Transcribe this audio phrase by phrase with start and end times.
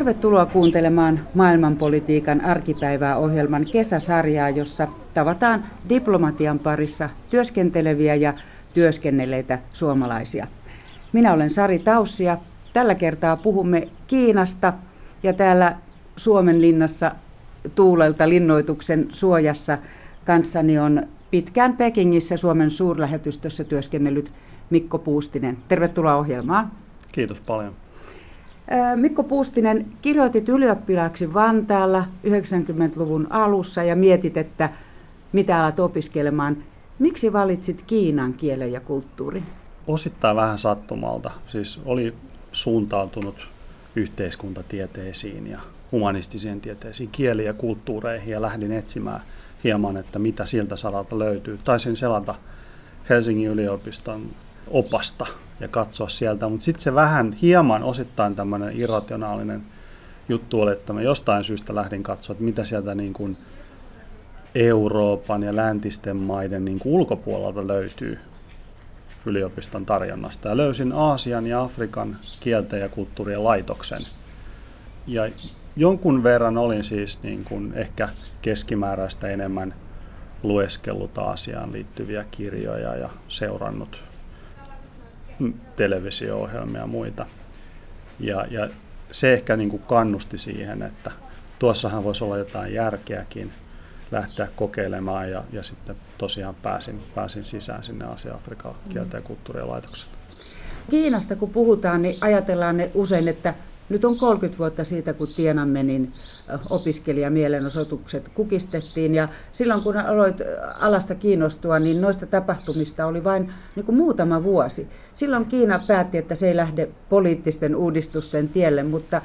[0.00, 8.34] Tervetuloa kuuntelemaan maailmanpolitiikan arkipäivää ohjelman kesäsarjaa, jossa tavataan diplomatian parissa työskenteleviä ja
[8.74, 10.46] työskennelleitä suomalaisia.
[11.12, 12.38] Minä olen Sari Taussi ja
[12.72, 14.72] tällä kertaa puhumme Kiinasta
[15.22, 15.76] ja täällä
[16.16, 17.14] Suomen linnassa
[17.74, 19.78] tuulelta linnoituksen suojassa
[20.24, 24.32] kanssani on pitkään Pekingissä Suomen suurlähetystössä työskennellyt
[24.70, 25.56] Mikko Puustinen.
[25.68, 26.70] Tervetuloa ohjelmaan.
[27.12, 27.74] Kiitos paljon.
[28.96, 34.70] Mikko Puustinen, kirjoitit ylioppilaaksi Vantaalla 90-luvun alussa ja mietit, että
[35.32, 36.56] mitä alat opiskelemaan.
[36.98, 39.42] Miksi valitsit Kiinan kielen ja kulttuurin?
[39.86, 41.30] Osittain vähän sattumalta.
[41.46, 42.14] Siis oli
[42.52, 43.48] suuntautunut
[43.96, 45.60] yhteiskuntatieteisiin ja
[45.92, 49.20] humanistisiin tieteisiin, kieli- ja kulttuureihin ja lähdin etsimään
[49.64, 51.58] hieman, että mitä siltä saralta löytyy.
[51.64, 52.34] Taisin selata
[53.08, 54.20] Helsingin yliopiston
[54.70, 55.26] opasta
[55.60, 59.62] ja katsoa sieltä, mutta sitten se vähän hieman osittain tämmöinen irrationaalinen
[60.28, 63.36] juttu oli, että mä jostain syystä lähdin katsoa, että mitä sieltä niin kuin
[64.54, 68.18] Euroopan ja läntisten maiden niin kuin ulkopuolelta löytyy
[69.26, 70.48] yliopiston tarjonnasta.
[70.48, 74.00] Ja löysin Aasian ja Afrikan kielten ja kulttuurien laitoksen.
[75.06, 75.22] Ja
[75.76, 78.08] jonkun verran olin siis niin kuin ehkä
[78.42, 79.74] keskimääräistä enemmän
[80.42, 84.09] lueskellut Aasiaan liittyviä kirjoja ja seurannut
[85.76, 87.26] televisio-ohjelmia ja muita.
[88.20, 88.68] Ja, ja
[89.10, 91.10] se ehkä niin kuin kannusti siihen, että
[91.58, 93.52] tuossahan voisi olla jotain järkeäkin
[94.10, 100.12] lähteä kokeilemaan ja, ja sitten tosiaan pääsin, pääsin sisään sinne Asia-Afrikan kieltä ja kulttuurien laitokselle.
[100.90, 103.54] Kiinasta kun puhutaan, niin ajatellaan ne usein, että
[103.90, 106.12] nyt on 30 vuotta siitä, kun Tiananmenin
[106.70, 109.14] opiskelijamielenosoitukset kukistettiin.
[109.14, 110.36] Ja silloin kun aloit
[110.80, 114.88] alasta kiinnostua, niin noista tapahtumista oli vain niin kuin muutama vuosi.
[115.14, 119.22] Silloin Kiina päätti, että se ei lähde poliittisten uudistusten tielle, mutta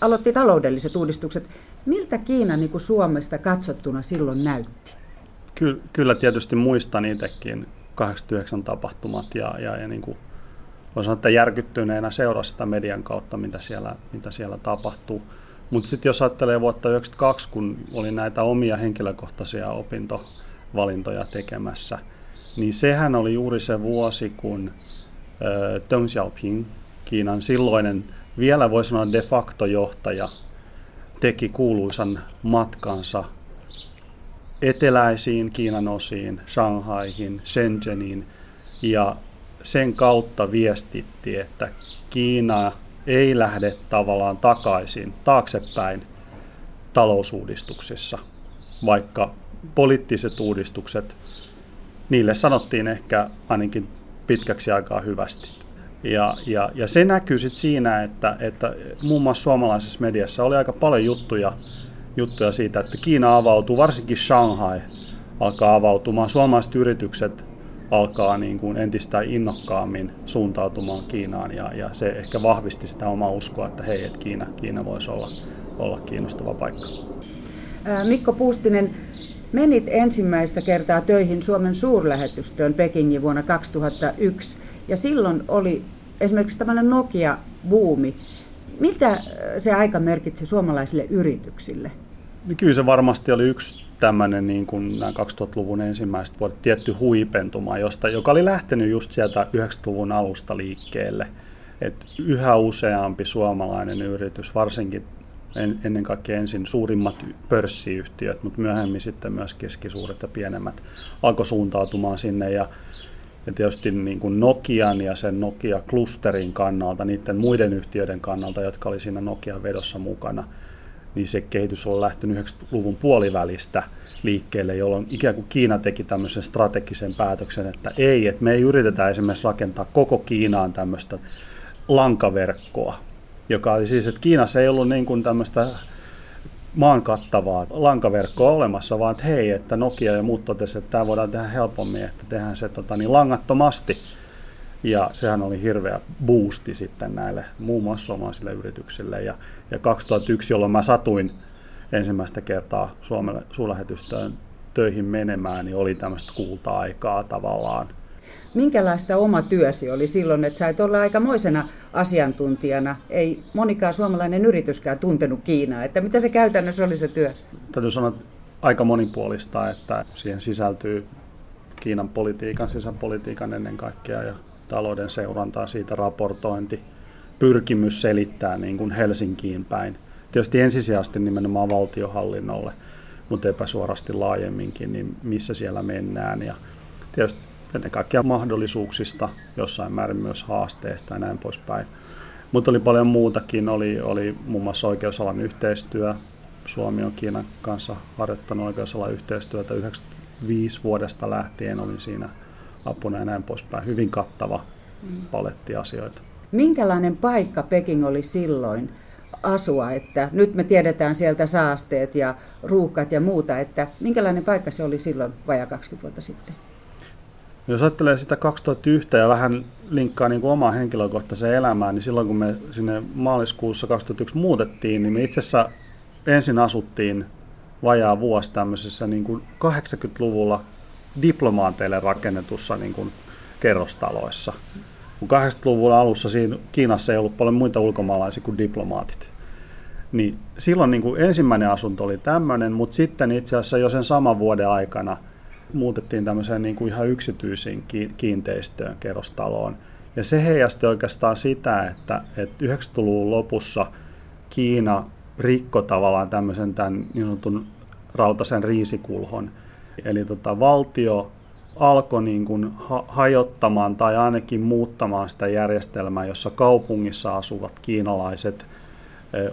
[0.00, 1.48] aloitti taloudelliset uudistukset.
[1.86, 4.92] Miltä Kiina niin kuin Suomesta katsottuna silloin näytti?
[5.54, 10.16] Kyllä, kyllä tietysti muistan itsekin 89 tapahtumat ja, ja, ja niin kuin
[10.96, 15.22] voi sanoa, että järkyttyneenä seurasi sitä median kautta, mitä siellä, mitä siellä tapahtuu.
[15.70, 21.98] Mutta sitten jos ajattelee vuotta 1992, kun oli näitä omia henkilökohtaisia opintovalintoja tekemässä,
[22.56, 26.64] niin sehän oli juuri se vuosi, kun äh, Deng Xiaoping,
[27.04, 28.04] Kiinan silloinen
[28.38, 30.28] vielä voi sanoa de facto johtaja,
[31.20, 33.24] teki kuuluisan matkansa
[34.62, 38.26] eteläisiin Kiinan osiin, Shanghaihin, Shenzheniin,
[38.82, 39.16] ja
[39.66, 41.68] sen kautta viestitti, että
[42.10, 42.72] Kiina
[43.06, 46.02] ei lähde tavallaan takaisin, taaksepäin
[46.92, 48.18] talousuudistuksissa,
[48.86, 49.34] vaikka
[49.74, 51.16] poliittiset uudistukset,
[52.08, 53.88] niille sanottiin ehkä ainakin
[54.26, 55.48] pitkäksi aikaa hyvästi.
[56.02, 60.72] Ja, ja, ja se näkyy sitten siinä, että, että muun muassa suomalaisessa mediassa oli aika
[60.72, 61.52] paljon juttuja,
[62.16, 64.80] juttuja siitä, että Kiina avautuu, varsinkin Shanghai
[65.40, 66.30] alkaa avautumaan.
[66.30, 67.55] Suomalaiset yritykset
[67.90, 73.66] alkaa niin kuin entistä innokkaammin suuntautumaan Kiinaan ja, ja se ehkä vahvisti sitä omaa uskoa,
[73.66, 75.28] että hei, että Kiina, Kiina voisi olla,
[75.78, 76.86] olla kiinnostava paikka.
[78.08, 78.90] Mikko Puustinen,
[79.52, 84.56] menit ensimmäistä kertaa töihin Suomen suurlähetystöön Pekingin vuonna 2001
[84.88, 85.82] ja silloin oli
[86.20, 88.14] esimerkiksi tämmöinen Nokia-buumi.
[88.80, 89.18] Mitä
[89.58, 91.90] se aika merkitsi suomalaisille yrityksille?
[92.46, 97.78] Niin kyllä se varmasti oli yksi tämmöinen niin kuin nämä 2000-luvun ensimmäiset vuodet tietty huipentuma,
[97.78, 101.26] josta, joka oli lähtenyt just sieltä 90-luvun alusta liikkeelle.
[101.80, 105.04] Et yhä useampi suomalainen yritys, varsinkin
[105.56, 110.82] en, ennen kaikkea ensin suurimmat pörssiyhtiöt, mutta myöhemmin sitten myös keskisuuret ja pienemmät,
[111.22, 112.50] alkoi suuntautumaan sinne.
[112.50, 112.68] Ja,
[113.46, 119.00] ja tietysti niin kuin Nokian ja sen Nokia-klusterin kannalta, niiden muiden yhtiöiden kannalta, jotka oli
[119.00, 120.44] siinä Nokian vedossa mukana–
[121.16, 123.82] niin se kehitys on lähtenyt 90-luvun puolivälistä
[124.22, 129.08] liikkeelle, jolloin ikään kuin Kiina teki tämmöisen strategisen päätöksen, että ei, että me ei yritetä
[129.08, 131.18] esimerkiksi rakentaa koko Kiinaan tämmöistä
[131.88, 132.98] lankaverkkoa,
[133.48, 135.68] joka oli siis, että Kiinassa ei ollut niin kuin tämmöistä
[136.74, 141.30] maan kattavaa lankaverkkoa olemassa, vaan että hei, että Nokia ja muut totesivat, että tämä voidaan
[141.30, 143.98] tehdä helpommin, että tehdään se tota, niin langattomasti.
[144.82, 149.22] Ja sehän oli hirveä boosti sitten näille muun muassa suomalaisille yrityksille.
[149.22, 149.34] Ja,
[149.70, 151.32] ja 2001, jolloin mä satuin
[151.92, 154.32] ensimmäistä kertaa Suomelle suurlähetystöön
[154.74, 157.88] töihin menemään, niin oli tämmöistä kulta-aikaa tavallaan.
[158.54, 162.96] Minkälaista oma työsi oli silloin, että sait olla aikamoisena asiantuntijana?
[163.10, 165.84] Ei monikaan suomalainen yrityskään tuntenut Kiinaa.
[165.84, 167.32] Että mitä se käytännössä oli se työ?
[167.72, 168.24] Täytyy sanoa, että
[168.62, 171.06] aika monipuolista, että siihen sisältyy
[171.80, 174.34] Kiinan politiikan, sisäpolitiikan ennen kaikkea ja
[174.68, 176.80] talouden seurantaa, siitä raportointi,
[177.38, 179.98] pyrkimys selittää niin kuin Helsinkiin päin.
[180.32, 182.72] Tietysti ensisijaisesti nimenomaan valtiohallinnolle,
[183.28, 186.42] mutta epäsuorasti laajemminkin, niin missä siellä mennään.
[186.42, 186.54] Ja
[187.12, 187.40] tietysti
[187.74, 191.86] ennen kaikkea mahdollisuuksista, jossain määrin myös haasteista ja näin poispäin.
[192.52, 196.14] Mutta oli paljon muutakin, oli, oli muun muassa oikeusalan yhteistyö.
[196.66, 202.28] Suomi on Kiinan kanssa harjoittanut oikeusalan yhteistyötä 95 vuodesta lähtien, olin siinä
[202.86, 203.86] apuna ja näin poispäin.
[203.86, 204.64] Hyvin kattava
[205.02, 205.22] mm.
[205.30, 206.20] paletti asioita.
[206.52, 208.90] Minkälainen paikka Peking oli silloin
[209.42, 214.84] asua, että nyt me tiedetään sieltä saasteet ja ruuhkat ja muuta, että minkälainen paikka se
[214.84, 216.54] oli silloin vajaa 20 vuotta sitten?
[217.68, 222.36] Jos ajattelee sitä 2001 ja vähän linkkaa niin kuin omaa henkilökohtaiseen elämään, niin silloin kun
[222.36, 225.70] me sinne maaliskuussa 2001 muutettiin, niin me itse asiassa
[226.26, 227.24] ensin asuttiin
[227.82, 230.62] vajaa vuosi tämmöisessä niin kuin 80-luvulla
[231.22, 233.12] diplomaateille rakennetussa niin kuin
[233.60, 234.52] kerrostaloissa.
[235.20, 239.30] Kun 80-luvun alussa siinä Kiinassa ei ollut paljon muita ulkomaalaisia kuin diplomaatit.
[240.12, 244.38] Niin silloin niin kuin ensimmäinen asunto oli tämmöinen, mutta sitten itse asiassa jo sen saman
[244.38, 245.16] vuoden aikana–
[245.72, 247.84] muutettiin tämmöiseen niin kuin ihan yksityisiin
[248.16, 249.76] kiinteistöön, kerrostaloon.
[250.16, 253.86] Ja se heijasti oikeastaan sitä, että, että 90-luvun lopussa
[254.50, 255.04] Kiina
[255.38, 257.66] rikko tavallaan tämmöisen tämän niin sanotun
[258.14, 259.50] rautaisen riisikulhon.
[260.04, 261.30] Eli tota, valtio
[261.76, 268.66] alkoi niin kuin ha- hajottamaan tai ainakin muuttamaan sitä järjestelmää, jossa kaupungissa asuvat kiinalaiset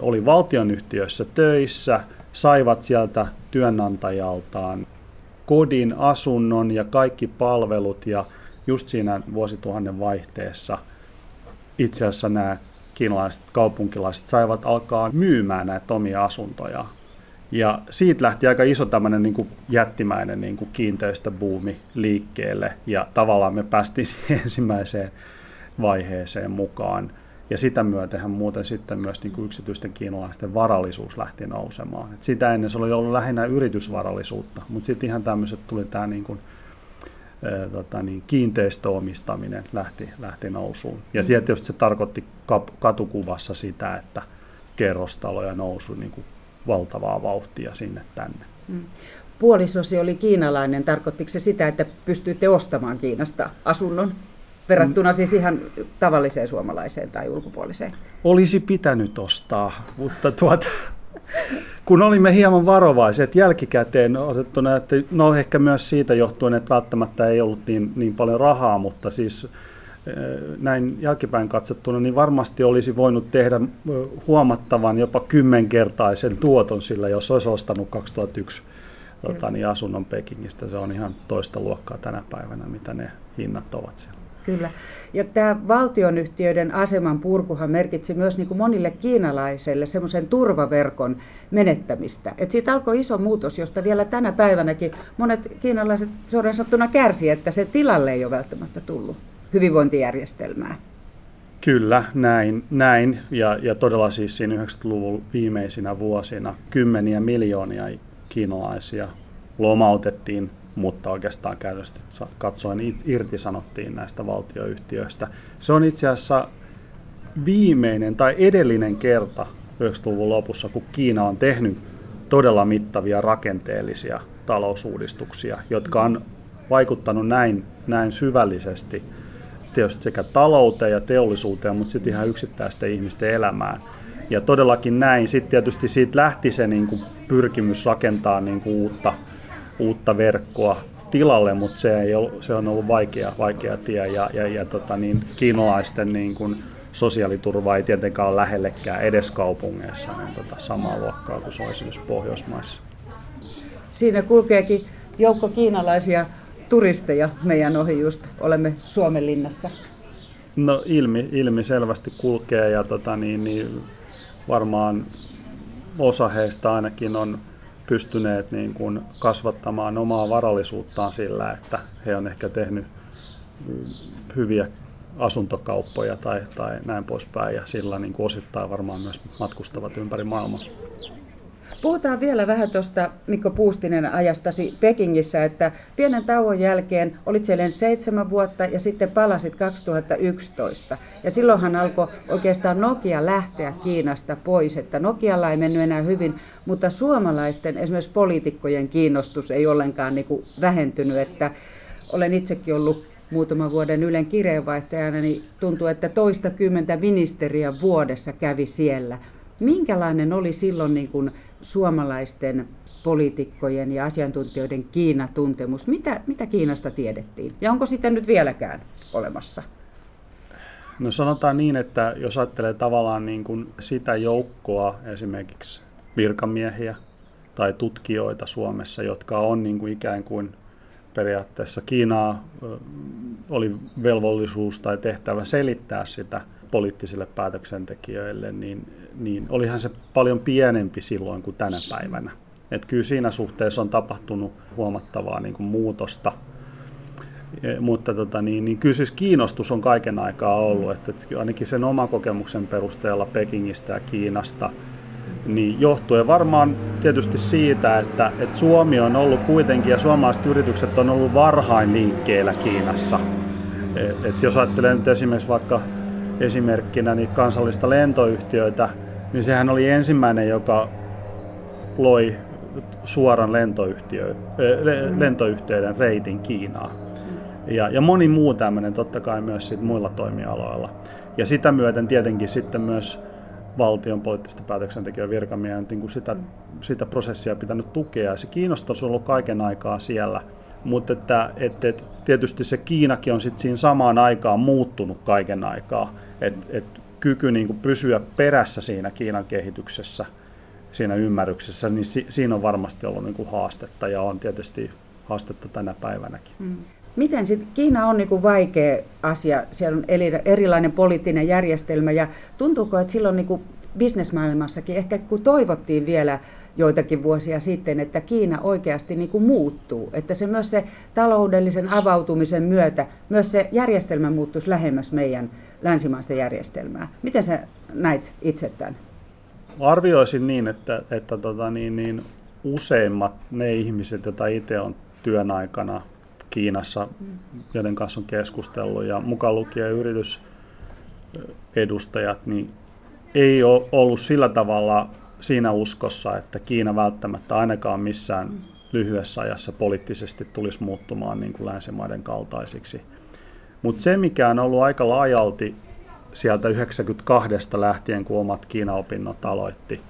[0.00, 2.00] oli valtionyhtiöissä töissä,
[2.32, 4.86] saivat sieltä työnantajaltaan
[5.46, 8.24] kodin, asunnon ja kaikki palvelut ja
[8.66, 10.78] just siinä vuosituhannen vaihteessa
[11.78, 12.56] itse asiassa nämä
[12.94, 16.84] kiinalaiset kaupunkilaiset saivat alkaa myymään näitä omia asuntoja.
[17.50, 23.54] Ja siitä lähti aika iso tämmöinen niin kuin jättimäinen niin kuin kiinteistöbuumi liikkeelle ja tavallaan
[23.54, 25.10] me päästiin siihen ensimmäiseen
[25.80, 27.10] vaiheeseen mukaan.
[27.50, 32.14] Ja sitä myötenhän muuten sitten myös niin kuin yksityisten kiinalaisten varallisuus lähti nousemaan.
[32.14, 36.24] Et sitä ennen se oli ollut lähinnä yritysvarallisuutta, mutta sitten ihan tämmöiset tuli tämä niin
[36.24, 36.38] kuin,
[37.44, 40.98] ää, tota niin, kiinteistöomistaminen lähti, lähti nousuun.
[41.14, 41.26] Ja mm.
[41.26, 42.24] sieltä tietysti se tarkoitti
[42.78, 44.22] katukuvassa sitä, että
[44.76, 46.24] kerrostaloja nousu niin kuin
[46.66, 48.44] valtavaa vauhtia sinne tänne.
[48.68, 48.84] Mm.
[49.38, 50.84] Puolisosi oli kiinalainen.
[50.84, 54.12] Tarkoittiko se sitä, että pystyitte ostamaan Kiinasta asunnon?
[54.68, 55.60] verrattuna siis ihan
[55.98, 57.92] tavalliseen suomalaiseen tai ulkopuoliseen?
[58.24, 60.66] Olisi pitänyt ostaa, mutta tuota,
[61.84, 67.40] kun olimme hieman varovaiset jälkikäteen otettuna, että no ehkä myös siitä johtuen, että välttämättä ei
[67.40, 69.48] ollut niin, niin paljon rahaa, mutta siis
[70.60, 73.94] näin jälkipäin katsottuna, niin varmasti olisi voinut tehdä eh,
[74.26, 78.62] huomattavan jopa kymmenkertaisen tuoton sillä, jos olisi ostanut 2001
[79.26, 80.68] tota, niin asunnon Pekingistä.
[80.68, 84.18] Se on ihan toista luokkaa tänä päivänä, mitä ne hinnat ovat siellä.
[84.46, 84.70] Kyllä.
[85.12, 91.16] Ja tämä valtionyhtiöiden aseman purkuhan merkitsi myös niin kuin monille kiinalaisille semmoisen turvaverkon
[91.50, 92.32] menettämistä.
[92.38, 97.50] Et siitä alkoi iso muutos, josta vielä tänä päivänäkin monet kiinalaiset suoraan sattuna kärsi, että
[97.50, 99.16] se tilalle ei ole välttämättä tullut
[99.54, 100.76] hyvinvointijärjestelmää.
[101.60, 102.64] Kyllä, näin.
[102.70, 103.18] näin.
[103.30, 107.84] Ja, ja todella siis siinä 90-luvun viimeisinä vuosina kymmeniä miljoonia
[108.28, 109.08] kiinalaisia
[109.58, 112.00] lomautettiin mutta oikeastaan käytöstä
[112.38, 115.28] katsoen irtisanottiin näistä valtioyhtiöistä.
[115.58, 116.48] Se on itse asiassa
[117.44, 119.46] viimeinen tai edellinen kerta
[119.80, 121.78] 90-luvun lopussa, kun Kiina on tehnyt
[122.28, 126.22] todella mittavia rakenteellisia talousuudistuksia, jotka on
[126.70, 129.02] vaikuttanut näin, näin syvällisesti
[129.74, 133.82] tietysti sekä talouteen ja teollisuuteen, mutta sitten ihan yksittäisten ihmisten elämään.
[134.30, 135.28] Ja todellakin näin.
[135.28, 139.14] Sitten tietysti siitä lähti se niin kuin pyrkimys rakentaa niin kuin uutta
[139.78, 140.76] uutta verkkoa
[141.10, 144.96] tilalle, mutta se, ei ollut, se on ollut vaikea, vaikea tie ja, ja, ja tota
[144.96, 146.56] niin, kiinalaisten niin kuin
[146.92, 152.80] sosiaaliturva ei tietenkään ole lähellekään edes kaupungeissa niin tota, samaa luokkaa kuin se olisi Pohjoismaissa.
[153.92, 154.86] Siinä kulkeekin
[155.18, 156.26] joukko kiinalaisia
[156.68, 159.70] turisteja meidän ohi just, olemme Suomen linnassa.
[160.56, 163.82] No ilmi, ilmi selvästi kulkee ja tota, niin, niin
[164.48, 165.04] varmaan
[165.98, 167.38] osa heistä ainakin on
[167.86, 172.86] pystyneet niin kuin kasvattamaan omaa varallisuuttaan sillä, että he on ehkä tehnyt
[174.36, 174.68] hyviä
[175.18, 180.60] asuntokauppoja tai, tai näin poispäin ja sillä niin kuin osittain varmaan myös matkustavat ympäri maailmaa.
[181.84, 188.30] Puhutaan vielä vähän tuosta Mikko Puustinen ajastasi Pekingissä, että pienen tauon jälkeen olit siellä seitsemän
[188.30, 190.98] vuotta ja sitten palasit 2011.
[191.24, 196.34] Ja silloinhan alkoi oikeastaan Nokia lähteä Kiinasta pois, että Nokialla ei mennyt enää hyvin,
[196.66, 201.50] mutta suomalaisten esimerkiksi poliitikkojen kiinnostus ei ollenkaan niin kuin vähentynyt, että
[202.12, 208.66] olen itsekin ollut muutaman vuoden Ylen kirjeenvaihtajana, niin tuntuu, että toista kymmentä ministeriä vuodessa kävi
[208.66, 209.18] siellä.
[209.60, 211.30] Minkälainen oli silloin niin kuin
[211.64, 212.68] suomalaisten
[213.04, 215.86] poliitikkojen ja asiantuntijoiden Kiina-tuntemus?
[215.86, 217.50] Mitä, mitä Kiinasta tiedettiin?
[217.60, 219.62] Ja onko sitä nyt vieläkään olemassa?
[220.98, 225.82] No sanotaan niin, että jos ajattelee tavallaan niin kuin sitä joukkoa, esimerkiksi
[226.16, 226.96] virkamiehiä
[227.54, 230.52] tai tutkijoita Suomessa, jotka on niin kuin ikään kuin
[231.14, 232.44] periaatteessa Kiinaa
[233.50, 236.40] oli velvollisuus tai tehtävä selittää sitä
[236.70, 242.30] poliittisille päätöksentekijöille, niin, niin olihan se paljon pienempi silloin kuin tänä päivänä.
[242.70, 246.32] Et kyllä siinä suhteessa on tapahtunut huomattavaa niin kuin muutosta
[247.80, 251.84] mutta tota, niin, niin kyllä siis kiinnostus on kaiken aikaa ollut, että, että ainakin sen
[251.84, 254.70] oman kokemuksen perusteella Pekingistä ja Kiinasta,
[255.46, 261.10] niin johtuen varmaan tietysti siitä, että, että Suomi on ollut kuitenkin ja suomalaiset yritykset on
[261.10, 263.20] ollut varhain liikkeellä Kiinassa.
[263.96, 265.80] Et, et jos ajattelee nyt esimerkiksi vaikka
[266.40, 268.88] esimerkkinä niin kansallista lentoyhtiöitä,
[269.32, 270.88] niin sehän oli ensimmäinen, joka
[271.98, 272.36] loi
[273.04, 274.34] suoran lentoyhtiö,
[275.16, 276.90] lentoyhtiöiden reitin Kiinaan
[277.66, 280.90] ja, ja moni muu tämmöinen totta kai myös sit muilla toimialoilla.
[281.36, 283.20] Ja sitä myöten tietenkin sitten myös
[283.78, 286.36] valtion poliittista päätöksentekijän virkamiehen niin sitä,
[286.80, 288.30] sitä prosessia pitänyt tukea.
[288.30, 290.40] Ja se kiinnostus on ollut kaiken aikaa siellä.
[290.84, 296.14] Mutta että, että, että tietysti se Kiinakin on sitten siinä samaan aikaan muuttunut kaiken aikaa.
[296.40, 296.84] Että et
[297.20, 300.24] kyky niin kuin pysyä perässä siinä Kiinan kehityksessä,
[300.92, 304.90] siinä ymmärryksessä, niin si, siinä on varmasti ollut niin kuin haastetta ja on tietysti
[305.24, 306.52] haastetta tänä päivänäkin.
[306.58, 306.76] Mm.
[307.16, 310.04] Miten sitten, Kiina on niin vaikea asia, siellä on
[310.44, 313.60] erilainen poliittinen järjestelmä ja tuntuuko, että silloin niin
[313.98, 316.38] bisnesmaailmassakin, ehkä kun toivottiin vielä
[316.76, 322.62] joitakin vuosia sitten, että Kiina oikeasti niin kuin muuttuu, että se myös se taloudellisen avautumisen
[322.62, 325.50] myötä, myös se järjestelmä muuttuisi lähemmäs meidän
[325.82, 327.08] länsimaista järjestelmää.
[327.22, 327.58] Miten sä
[327.92, 328.96] näit itse tämän?
[329.80, 332.22] Arvioisin niin, että, että tota niin, niin
[332.64, 336.02] useimmat ne ihmiset, joita itse on työn aikana
[336.50, 337.08] Kiinassa,
[337.74, 342.70] joiden kanssa on keskustellut, ja mukaan lukien yritysedustajat, niin
[343.34, 345.10] ei ole ollut sillä tavalla
[345.40, 348.48] siinä uskossa, että Kiina välttämättä ainakaan missään
[348.92, 353.02] lyhyessä ajassa poliittisesti tulisi muuttumaan niin kuin länsimaiden kaltaisiksi.
[353.82, 355.74] Mutta se, mikä on ollut aika laajalti
[356.32, 360.00] sieltä 92 lähtien, kun omat Kiina-opinnot aloitti,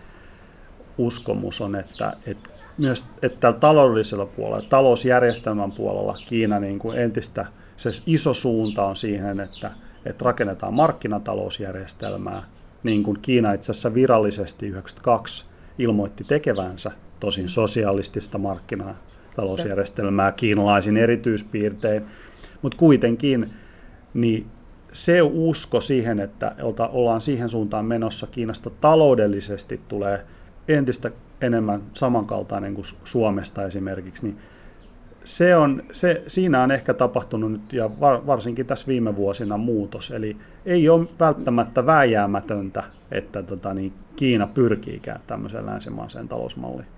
[0.98, 7.46] uskomus on, että, että myös että tällä taloudellisella puolella, talousjärjestelmän puolella Kiina niin kuin entistä,
[7.76, 9.70] se iso suunta on siihen, että,
[10.04, 12.42] että rakennetaan markkinatalousjärjestelmää,
[12.84, 15.44] niin kuin Kiina itse asiassa virallisesti 92
[15.78, 22.04] ilmoitti tekevänsä, tosin sosialistista markkinatalousjärjestelmää kiinalaisin erityispiirtein,
[22.62, 23.50] mutta kuitenkin
[24.14, 24.46] niin
[24.92, 26.56] se usko siihen, että
[26.92, 30.24] ollaan siihen suuntaan menossa Kiinasta taloudellisesti tulee
[30.68, 31.10] entistä
[31.40, 34.38] enemmän samankaltainen kuin Suomesta esimerkiksi, niin
[35.24, 40.10] se on, se, siinä on ehkä tapahtunut nyt ja varsinkin tässä viime vuosina muutos.
[40.10, 46.88] Eli ei ole välttämättä vääjäämätöntä, että tota, niin Kiina pyrkiikään tämmöiseen länsimaiseen talousmalliin.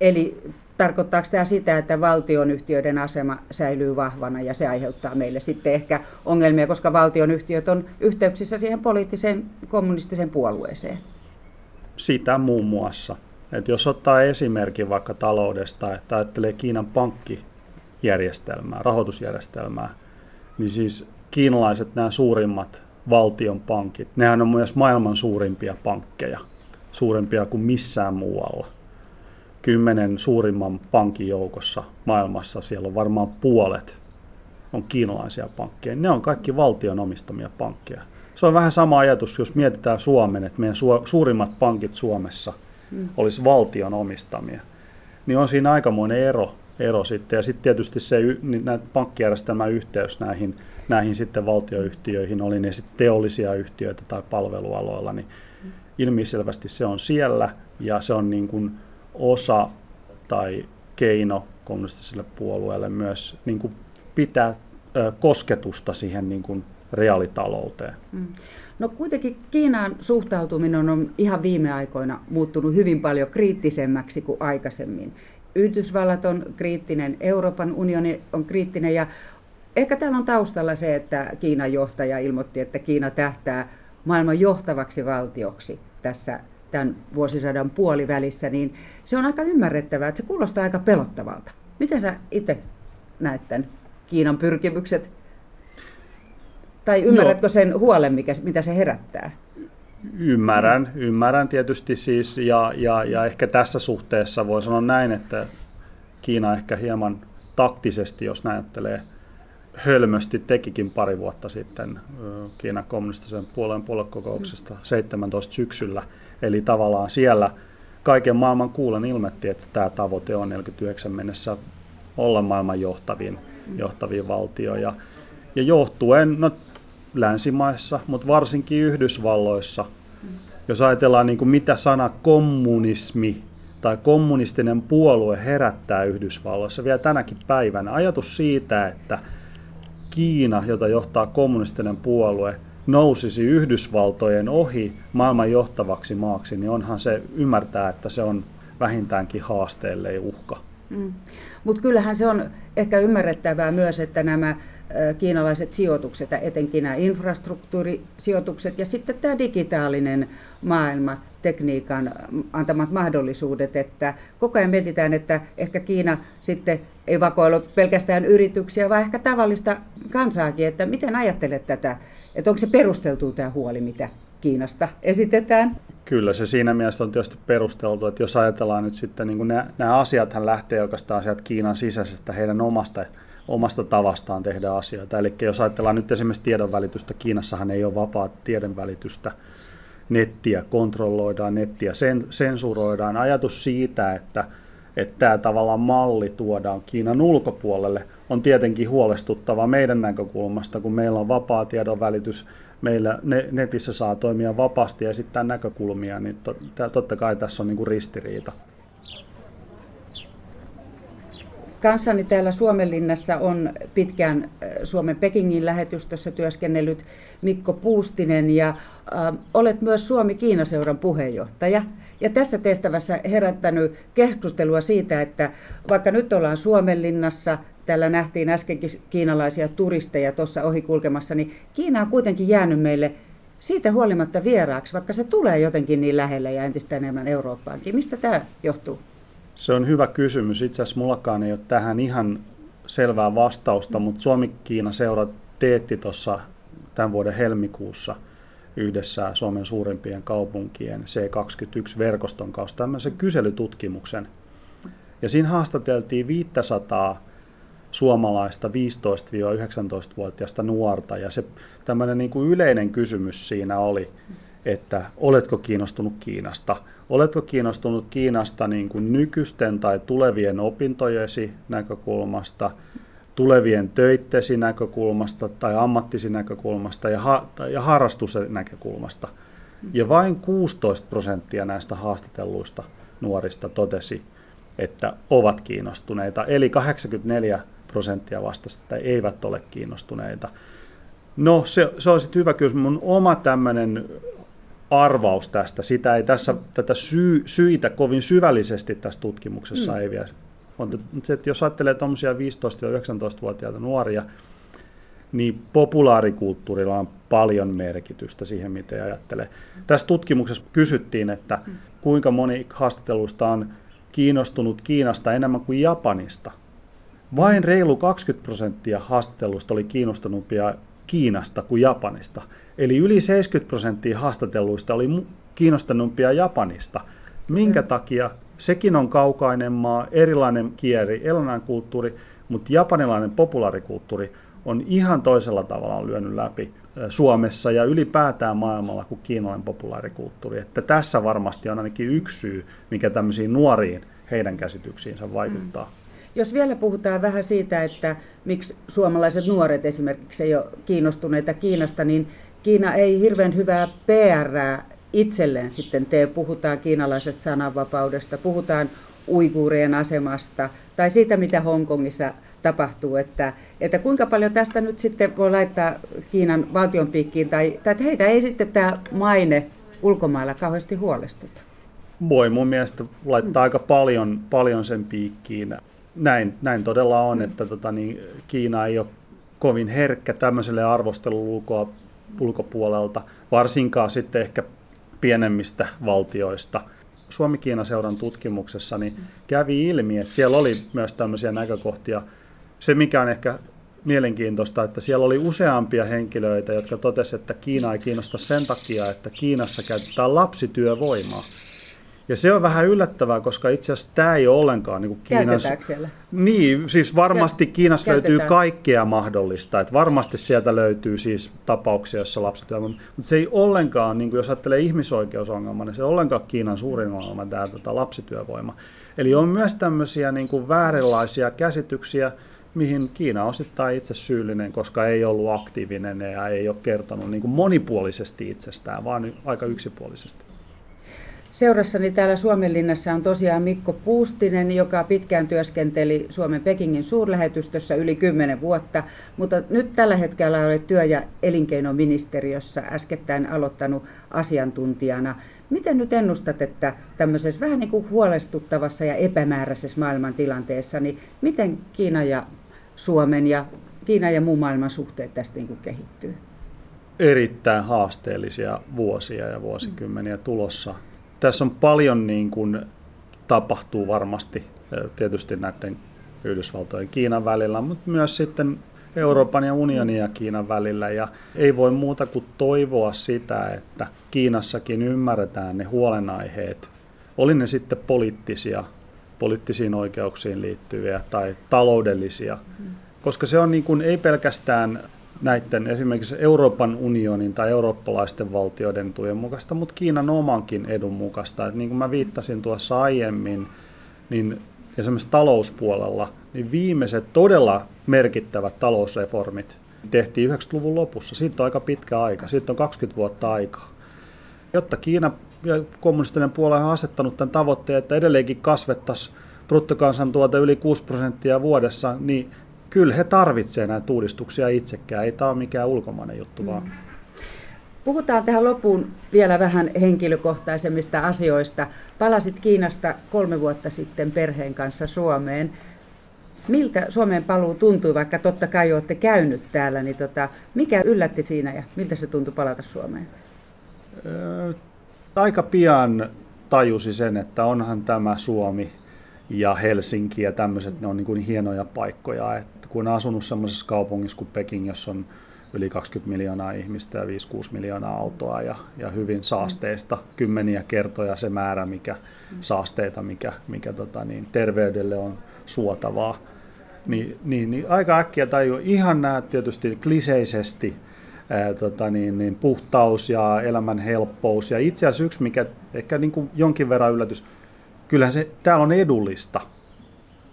[0.00, 6.00] Eli tarkoittaako tämä sitä, että valtionyhtiöiden asema säilyy vahvana ja se aiheuttaa meille sitten ehkä
[6.24, 10.98] ongelmia, koska valtionyhtiöt on yhteyksissä siihen poliittiseen kommunistiseen puolueeseen?
[11.96, 13.16] Sitä muun muassa.
[13.52, 16.86] Et jos ottaa esimerkin vaikka taloudesta, että ajattelee Kiinan
[17.96, 19.94] pankkijärjestelmää, rahoitusjärjestelmää,
[20.58, 26.40] niin siis kiinalaiset nämä suurimmat valtion pankit, nehän on myös maailman suurimpia pankkeja,
[26.92, 28.66] suurempia kuin missään muualla.
[29.62, 33.98] Kymmenen suurimman pankin joukossa maailmassa, siellä on varmaan puolet
[34.72, 35.96] on kiinalaisia pankkeja.
[35.96, 38.02] Ne on kaikki valtion omistamia pankkeja.
[38.34, 42.52] Se on vähän sama ajatus, jos mietitään Suomen, että meidän suurimmat pankit Suomessa–
[42.90, 43.08] mm.
[43.16, 44.60] olisi valtion omistamia.
[45.26, 47.36] Niin on siinä aikamoinen ero, ero sitten.
[47.36, 50.54] Ja sitten tietysti se niin pankkijärjestelmän yhteys näihin,
[50.88, 55.26] näihin sitten valtioyhtiöihin, oli ne sitten teollisia yhtiöitä tai palvelualoilla, niin
[55.98, 58.70] ilmiselvästi se on siellä ja se on niin kuin
[59.14, 59.68] osa
[60.28, 60.64] tai
[60.96, 63.72] keino kommunistiselle puolueelle myös niin kuin
[64.14, 64.54] pitää
[65.20, 67.94] kosketusta siihen niin kuin reaalitalouteen.
[68.12, 68.26] Mm.
[68.78, 75.12] No kuitenkin Kiinaan suhtautuminen on ihan viime aikoina muuttunut hyvin paljon kriittisemmäksi kuin aikaisemmin.
[75.56, 79.06] Yhdysvallat on kriittinen, Euroopan unioni on kriittinen ja
[79.76, 83.68] ehkä täällä on taustalla se, että Kiinan johtaja ilmoitti, että Kiina tähtää
[84.04, 90.64] maailman johtavaksi valtioksi tässä tämän vuosisadan puolivälissä, niin se on aika ymmärrettävää, että se kuulostaa
[90.64, 91.50] aika pelottavalta.
[91.78, 92.58] Miten sä itse
[93.20, 93.66] näet tämän
[94.06, 95.10] Kiinan pyrkimykset
[96.84, 99.30] Tai ymmärrätkö sen huolen, mikä, mitä se herättää?
[100.18, 105.46] Ymmärrän, ymmärrän tietysti siis, ja, ja, ja ehkä tässä suhteessa voi sanoa näin, että
[106.22, 107.18] Kiina ehkä hieman
[107.56, 109.00] taktisesti, jos näyttelee
[109.76, 112.00] hölmösti, tekikin pari vuotta sitten
[112.58, 116.02] Kiinan kommunistisen puolueen puoluekokouksesta 17 syksyllä.
[116.42, 117.50] Eli tavallaan siellä
[118.02, 121.56] kaiken maailman kuulen ilmetti, että tämä tavoite on 49 mennessä
[122.16, 123.38] olla maailman johtavin,
[123.76, 124.74] johtavin valtio.
[124.74, 124.94] Ja,
[125.54, 126.50] ja johtuen no,
[127.14, 129.84] länsimaissa, mutta varsinkin Yhdysvalloissa,
[130.68, 133.42] jos ajatellaan niin kuin mitä sana kommunismi
[133.80, 137.92] tai kommunistinen puolue herättää Yhdysvalloissa vielä tänäkin päivänä.
[137.92, 139.18] Ajatus siitä, että
[140.10, 147.88] Kiina, jota johtaa kommunistinen puolue, nousisi Yhdysvaltojen ohi maailman johtavaksi maaksi, niin onhan se ymmärtää,
[147.88, 148.44] että se on
[148.80, 150.60] vähintäänkin haasteelle uhka.
[150.90, 151.12] Mm.
[151.64, 154.56] Mutta kyllähän se on ehkä ymmärrettävää myös, että nämä
[155.18, 160.28] kiinalaiset sijoitukset, etenkin nämä infrastruktuurisijoitukset ja sitten tämä digitaalinen
[160.62, 162.12] maailma, tekniikan
[162.52, 169.02] antamat mahdollisuudet, että koko ajan mietitään, että ehkä Kiina sitten ei vakoilu pelkästään yrityksiä, vaan
[169.02, 169.76] ehkä tavallista
[170.10, 171.96] kansaakin, että miten ajattelet tätä,
[172.34, 174.08] että onko se perusteltu tämä huoli, mitä
[174.40, 175.76] Kiinasta esitetään?
[176.04, 179.98] Kyllä, se siinä mielessä on tietysti perusteltu, että jos ajatellaan nyt sitten, niin nämä, nämä
[179.98, 183.04] asiathan lähtee oikeastaan sieltä Kiinan sisäisestä heidän omasta
[183.48, 185.18] omasta tavastaan tehdä asioita.
[185.18, 189.32] Eli jos ajatellaan nyt esimerkiksi tiedonvälitystä, Kiinassahan ei ole vapaa tiedonvälitystä,
[190.08, 193.16] nettiä kontrolloidaan, nettiä sen, sensuroidaan.
[193.16, 194.44] Ajatus siitä, että,
[194.96, 201.28] että tämä tavallaan malli tuodaan Kiinan ulkopuolelle, on tietenkin huolestuttava meidän näkökulmasta, kun meillä on
[201.28, 202.46] vapaa tiedonvälitys,
[202.80, 203.18] meillä
[203.52, 206.38] netissä saa toimia vapaasti ja esittää näkökulmia, niin
[206.92, 208.52] totta kai tässä on niin kuin ristiriita.
[211.86, 214.50] Kanssani täällä Suomenlinnassa on pitkään
[214.84, 217.06] Suomen Pekingin lähetystössä työskennellyt
[217.42, 221.82] Mikko Puustinen ja äh, olet myös Suomi-Kiinaseuran puheenjohtaja.
[222.20, 225.50] Ja tässä tehtävässä herättänyt keskustelua siitä, että
[225.88, 232.48] vaikka nyt ollaan Suomenlinnassa, täällä nähtiin äskenkin kiinalaisia turisteja tuossa ohikulkemassa, niin Kiina on kuitenkin
[232.48, 233.12] jäänyt meille
[233.58, 237.94] siitä huolimatta vieraaksi, vaikka se tulee jotenkin niin lähelle ja entistä enemmän Eurooppaankin.
[237.94, 238.98] Mistä tämä johtuu?
[239.56, 240.62] Se on hyvä kysymys.
[240.62, 242.40] Itse asiassa mullakaan ei ole tähän ihan
[242.86, 245.26] selvää vastausta, mutta Suomi-Kiina seura
[245.58, 246.40] teetti tuossa
[246.94, 248.16] tämän vuoden helmikuussa
[248.76, 254.28] yhdessä Suomen suurimpien kaupunkien C21-verkoston kanssa tämmöisen kyselytutkimuksen.
[255.22, 257.22] Ja siinä haastateltiin 500
[257.90, 261.18] suomalaista 15-19-vuotiaista nuorta.
[261.18, 261.44] Ja se
[261.84, 264.10] tämmöinen niin kuin yleinen kysymys siinä oli,
[264.66, 266.76] että oletko kiinnostunut Kiinasta?
[267.08, 272.70] Oletko kiinnostunut Kiinasta niin kuin nykyisten tai tulevien opintojesi näkökulmasta,
[273.34, 279.28] tulevien töittesi näkökulmasta tai ammattisi näkökulmasta ja, ha- ja harrastuksen näkökulmasta?
[279.92, 282.82] Ja vain 16 prosenttia näistä haastatelluista
[283.20, 284.22] nuorista totesi,
[284.78, 287.60] että ovat kiinnostuneita, eli 84
[287.92, 290.48] prosenttia vastasi, että eivät ole kiinnostuneita.
[291.36, 292.82] No se, se olisi hyvä kysymys.
[292.82, 294.04] Mun oma tämmöinen
[294.90, 295.82] arvaus tästä.
[295.82, 299.98] Sitä ei tässä, tätä syy, syitä kovin syvällisesti tässä tutkimuksessa mm.
[299.98, 300.26] ei vielä.
[300.78, 304.22] On, että jos ajattelee tuommoisia 15-19-vuotiaita nuoria,
[305.32, 309.48] niin populaarikulttuurilla on paljon merkitystä siihen, miten ajattelee.
[309.86, 311.72] Tässä tutkimuksessa kysyttiin, että mm.
[312.00, 313.68] kuinka moni haastatteluista on
[314.12, 316.50] kiinnostunut Kiinasta enemmän kuin Japanista.
[317.36, 320.74] Vain reilu 20 prosenttia haastatteluista oli kiinnostunumpia
[321.06, 322.42] Kiinasta kuin Japanista.
[322.78, 327.00] Eli yli 70 prosenttia haastatelluista oli kiinnostanumpia Japanista.
[327.48, 327.88] Minkä mm.
[327.88, 328.30] takia?
[328.58, 332.14] Sekin on kaukainen maa, erilainen kieli, erilainen kulttuuri,
[332.48, 334.32] mutta japanilainen populaarikulttuuri
[334.64, 336.74] on ihan toisella tavalla lyönyt läpi
[337.08, 340.58] Suomessa ja ylipäätään maailmalla kuin kiinalainen populaarikulttuuri.
[340.58, 345.84] Että tässä varmasti on ainakin yksi syy, mikä tämmöisiin nuoriin heidän käsityksiinsä vaikuttaa.
[345.84, 346.05] Mm.
[346.36, 352.26] Jos vielä puhutaan vähän siitä, että miksi suomalaiset nuoret esimerkiksi ei ole kiinnostuneita Kiinasta, niin
[352.62, 356.26] Kiina ei hirveän hyvää PR itselleen sitten tee.
[356.26, 358.90] Puhutaan kiinalaisesta sananvapaudesta, puhutaan
[359.28, 365.50] uiguurien asemasta tai siitä, mitä Hongkongissa tapahtuu, että, että kuinka paljon tästä nyt sitten voi
[365.50, 365.94] laittaa
[366.30, 369.66] Kiinan valtion piikkiin, tai, tai että heitä ei sitten tämä maine
[370.02, 371.60] ulkomailla kauheasti huolestuta.
[372.28, 375.76] Voi mun mielestä laittaa aika paljon, paljon sen piikkiin.
[376.16, 379.06] Näin, näin todella on, että tota, niin, Kiina ei ole
[379.58, 381.88] kovin herkkä tämmöiselle arvosteluulkoa
[382.40, 384.62] ulkopuolelta, varsinkaan sitten ehkä
[385.20, 386.80] pienemmistä valtioista.
[387.28, 392.22] Suomi-Kiina-seuran tutkimuksessa niin kävi ilmi, että siellä oli myös tämmöisiä näkökohtia.
[392.78, 393.58] Se, mikä on ehkä
[394.04, 399.30] mielenkiintoista, että siellä oli useampia henkilöitä, jotka totesivat, että Kiina ei kiinnosta sen takia, että
[399.30, 401.44] Kiinassa käytetään lapsityövoimaa.
[402.28, 405.60] Ja se on vähän yllättävää, koska itse asiassa tämä ei ole ollenkaan niin kuin Kiinan...
[405.80, 406.08] siellä?
[406.32, 408.32] Niin, siis varmasti Kiinassa Käytetään.
[408.32, 409.80] löytyy kaikkea mahdollista.
[409.80, 412.94] Että varmasti sieltä löytyy siis tapauksia, joissa lapsityövoima...
[413.16, 417.12] Mutta se ei ollenkaan, niin kuin jos ajattelee ihmisoikeusongelma, niin se ei ollenkaan Kiinan suurin
[417.12, 418.76] ongelma tämä tota, lapsityövoima.
[419.18, 422.32] Eli on myös tämmöisiä niin kuin vääränlaisia käsityksiä,
[422.74, 427.40] mihin Kiina on osittain itse syyllinen, koska ei ollut aktiivinen ja ei ole kertonut niin
[427.40, 430.55] kuin monipuolisesti itsestään, vaan aika yksipuolisesti.
[431.56, 438.60] Seurassani täällä Suomenlinnassa on tosiaan Mikko Puustinen, joka pitkään työskenteli Suomen Pekingin suurlähetystössä yli 10
[438.60, 439.02] vuotta,
[439.36, 445.34] mutta nyt tällä hetkellä olet työ- ja elinkeinoministeriössä äskettäin aloittanut asiantuntijana.
[445.70, 452.22] Miten nyt ennustat, että tämmöisessä vähän niin kuin huolestuttavassa ja epämääräisessä maailmantilanteessa, niin miten Kiina
[452.22, 452.46] ja
[452.96, 453.66] Suomen ja
[454.04, 456.34] Kiina ja muun maailman suhteet tästä niin kuin kehittyy?
[457.18, 460.94] Erittäin haasteellisia vuosia ja vuosikymmeniä tulossa
[461.40, 462.80] tässä on paljon niin kuin
[463.48, 464.64] tapahtuu varmasti
[465.16, 465.96] tietysti näiden
[466.44, 468.78] Yhdysvaltojen ja Kiinan välillä, mutta myös sitten
[469.16, 471.10] Euroopan ja unionin ja Kiinan välillä.
[471.10, 476.90] Ja ei voi muuta kuin toivoa sitä, että Kiinassakin ymmärretään ne huolenaiheet,
[477.38, 478.84] oli ne sitten poliittisia,
[479.38, 482.58] poliittisiin oikeuksiin liittyviä tai taloudellisia,
[483.22, 485.02] koska se on niin kuin, ei pelkästään
[485.42, 491.66] näiden esimerkiksi Euroopan unionin tai eurooppalaisten valtioiden etujen mukaista, mutta Kiinan omankin edun mukaista.
[491.66, 493.66] Että niin kuin mä viittasin tuossa aiemmin,
[494.30, 494.60] niin
[494.98, 499.78] esimerkiksi talouspuolella, niin viimeiset todella merkittävät talousreformit
[500.10, 501.34] tehtiin 90-luvun lopussa.
[501.34, 503.90] Siitä on aika pitkä aika, siitä on 20 vuotta aikaa.
[504.72, 505.30] Jotta Kiina
[505.64, 509.36] ja kommunistinen puolue on asettanut tämän tavoitteen, että edelleenkin kasvettaisiin
[509.68, 512.50] bruttokansantuote yli 6 prosenttia vuodessa, niin
[512.90, 515.24] kyllä he tarvitsevat näitä uudistuksia itsekään.
[515.24, 516.66] Ei tämä ole mikään ulkomainen juttu mm.
[516.66, 516.92] vaan.
[518.04, 521.86] Puhutaan tähän loppuun vielä vähän henkilökohtaisemmista asioista.
[522.18, 525.70] Palasit Kiinasta kolme vuotta sitten perheen kanssa Suomeen.
[526.68, 531.74] Miltä Suomeen paluu tuntui, vaikka totta kai olette käynyt täällä, niin tota, mikä yllätti siinä
[531.74, 533.28] ja miltä se tuntui palata Suomeen?
[535.36, 536.30] aika pian
[536.68, 538.92] tajusi sen, että onhan tämä Suomi
[539.50, 542.56] ja Helsinki ja tämmöiset, ne on niin kuin hienoja paikkoja.
[542.56, 545.26] Et kun on asunut semmoisessa kaupungissa kuin Peking, jossa on
[545.72, 547.28] yli 20 miljoonaa ihmistä ja 5-6
[547.72, 552.16] miljoonaa autoa ja, ja hyvin saasteista kymmeniä kertoja se määrä, mikä
[552.60, 556.38] saasteita, mikä, mikä tota, niin, terveydelle on suotavaa.
[557.06, 560.96] Niin, niin, niin aika äkkiä tajuu ihan nämä tietysti kliseisesti
[561.50, 564.70] ää, tota, niin, niin, puhtaus ja elämän helppous.
[564.70, 567.44] Ja itse asiassa yksi, mikä ehkä niin kuin jonkin verran yllätys,
[568.08, 569.60] kyllähän se täällä on edullista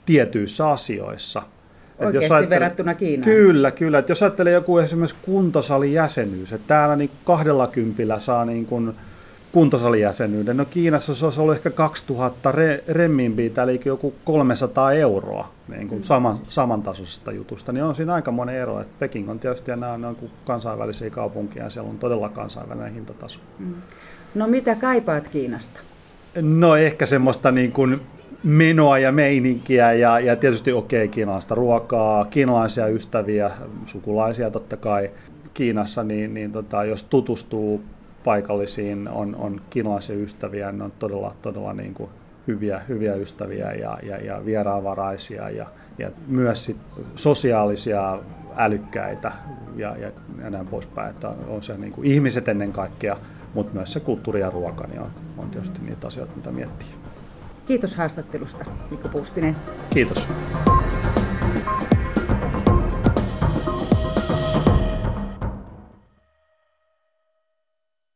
[0.06, 1.42] tietyissä asioissa.
[2.00, 3.24] Oikeasti jos verrattuna Kiinaan?
[3.24, 4.00] Kyllä, kyllä.
[4.00, 8.94] Että jos ajattelee joku esimerkiksi kuntosalijäsenyys, että täällä niin kahdella kympillä saa niin kuin
[9.52, 10.58] kuntosalijäsenyyden.
[10.58, 16.02] No Kiinassa se olisi ollut ehkä 2000 re, remminbiitä, eli joku 300 euroa niin kuin
[16.02, 16.04] mm.
[16.04, 17.72] saman, samantasoisesta jutusta.
[17.72, 18.82] Niin on siinä aika monen ero.
[18.82, 23.39] Että Peking on tietysti ja nämä on kansainvälisiä kaupunkia ja siellä on todella kansainvälinen hintataso.
[23.60, 23.74] Mm.
[24.36, 25.80] No mitä kaipaat Kiinasta?
[26.41, 28.02] No ehkä semmoista niin kuin
[28.43, 33.52] menoa ja meininkiä ja, ja tietysti okei okay, kiinalaista ruokaa, kiinalaisia ystäviä,
[33.86, 35.12] sukulaisia totta kai.
[35.54, 37.84] Kiinassa, niin, niin tota, jos tutustuu
[38.24, 42.10] paikallisiin, on, on kiinalaisia ystäviä, ne on todella, todella niin kuin
[42.48, 45.67] hyviä, hyviä ystäviä ja, ja, ja vieraanvaraisia ja,
[45.98, 46.78] ja myös sit
[47.15, 48.19] sosiaalisia,
[48.58, 49.32] älykkäitä
[49.76, 50.12] ja, ja,
[50.43, 53.17] ja näin poispäin, että on se niin kuin ihmiset ennen kaikkea
[53.54, 56.88] mutta myös se kulttuuri ja ruoka niin on, on tietysti niitä asioita, mitä miettii.
[57.66, 59.56] Kiitos haastattelusta, Mikko Puustinen.
[59.89, 60.28] Kiitos.